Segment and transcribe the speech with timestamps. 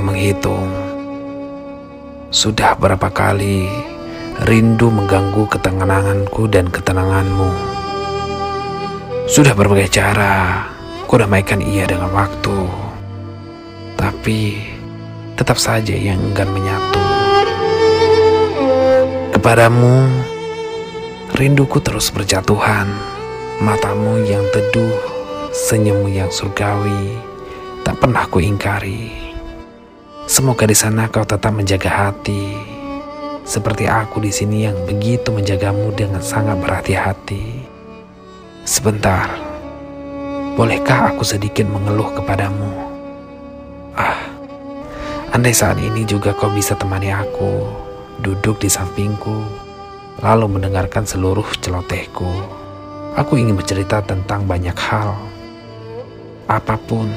[0.00, 0.70] menghitung.
[2.34, 3.70] Sudah berapa kali
[4.42, 7.50] rindu mengganggu ketenanganku dan ketenanganmu.
[9.30, 10.66] Sudah berbagai cara
[11.06, 12.58] ku damaikan ia dengan waktu.
[13.94, 14.58] Tapi
[15.38, 17.02] tetap saja yang enggan menyatu.
[19.32, 20.10] Kepadamu,
[21.38, 22.90] rinduku terus berjatuhan.
[23.62, 24.98] Matamu yang teduh,
[25.54, 27.14] senyummu yang surgawi,
[27.86, 29.23] tak pernah ku ingkari.
[30.24, 32.56] Semoga di sana kau tetap menjaga hati,
[33.44, 37.60] seperti aku di sini yang begitu menjagamu dengan sangat berhati-hati.
[38.64, 39.28] Sebentar,
[40.56, 42.72] bolehkah aku sedikit mengeluh kepadamu?
[43.92, 44.24] Ah,
[45.36, 47.68] andai saat ini juga kau bisa temani aku,
[48.24, 49.44] duduk di sampingku,
[50.24, 52.32] lalu mendengarkan seluruh celotehku.
[53.12, 55.20] Aku ingin bercerita tentang banyak hal,
[56.48, 57.12] apa pun.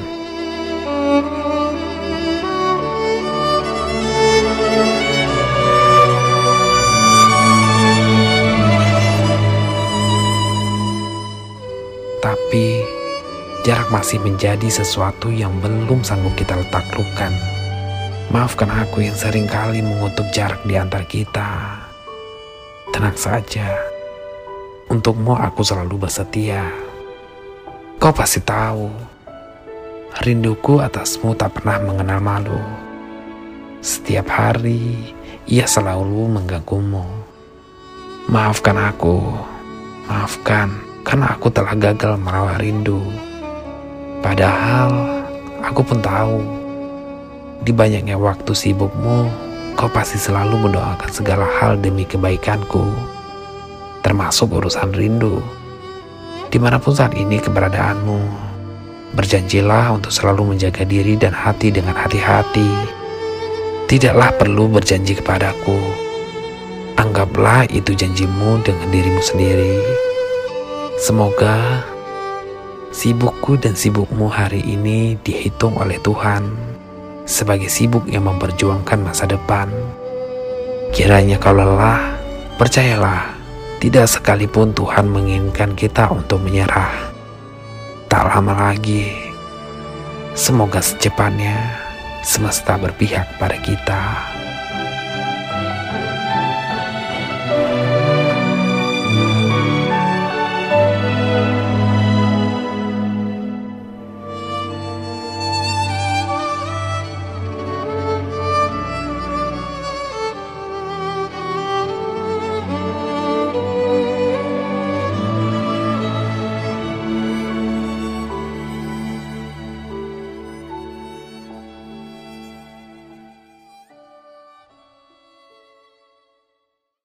[12.48, 12.80] Tapi
[13.60, 17.28] jarak masih menjadi sesuatu yang belum sanggup kita letakkan.
[18.32, 21.76] Maafkan aku yang sering kali mengutuk jarak di antara kita.
[22.88, 23.68] Tenang saja.
[24.88, 26.72] Untukmu aku selalu bersetia.
[28.00, 28.96] Kau pasti tahu,
[30.24, 32.62] rinduku atasmu tak pernah mengenal malu.
[33.84, 35.12] Setiap hari,
[35.44, 37.04] ia selalu mengganggumu.
[38.32, 39.36] Maafkan aku,
[40.08, 43.00] maafkan karena aku telah gagal merawat rindu.
[44.20, 45.24] Padahal
[45.64, 46.44] aku pun tahu,
[47.64, 49.24] di banyaknya waktu sibukmu,
[49.72, 53.16] kau pasti selalu mendoakan segala hal demi kebaikanku
[54.08, 55.42] termasuk urusan rindu.
[56.48, 58.20] Di mana pun saat ini keberadaanmu,
[59.12, 62.96] berjanjilah untuk selalu menjaga diri dan hati dengan hati-hati.
[63.84, 65.76] Tidaklah perlu berjanji kepadaku.
[66.96, 69.76] Anggaplah itu janjimu dengan dirimu sendiri.
[70.98, 71.86] Semoga
[72.90, 76.42] sibukku dan sibukmu hari ini dihitung oleh Tuhan
[77.22, 79.70] sebagai sibuk yang memperjuangkan masa depan.
[80.90, 82.18] Kiranya kau lelah,
[82.58, 83.30] percayalah
[83.78, 87.14] tidak sekalipun Tuhan menginginkan kita untuk menyerah.
[88.10, 89.14] Tak lama lagi,
[90.34, 91.78] semoga secepatnya
[92.26, 94.02] semesta berpihak pada kita.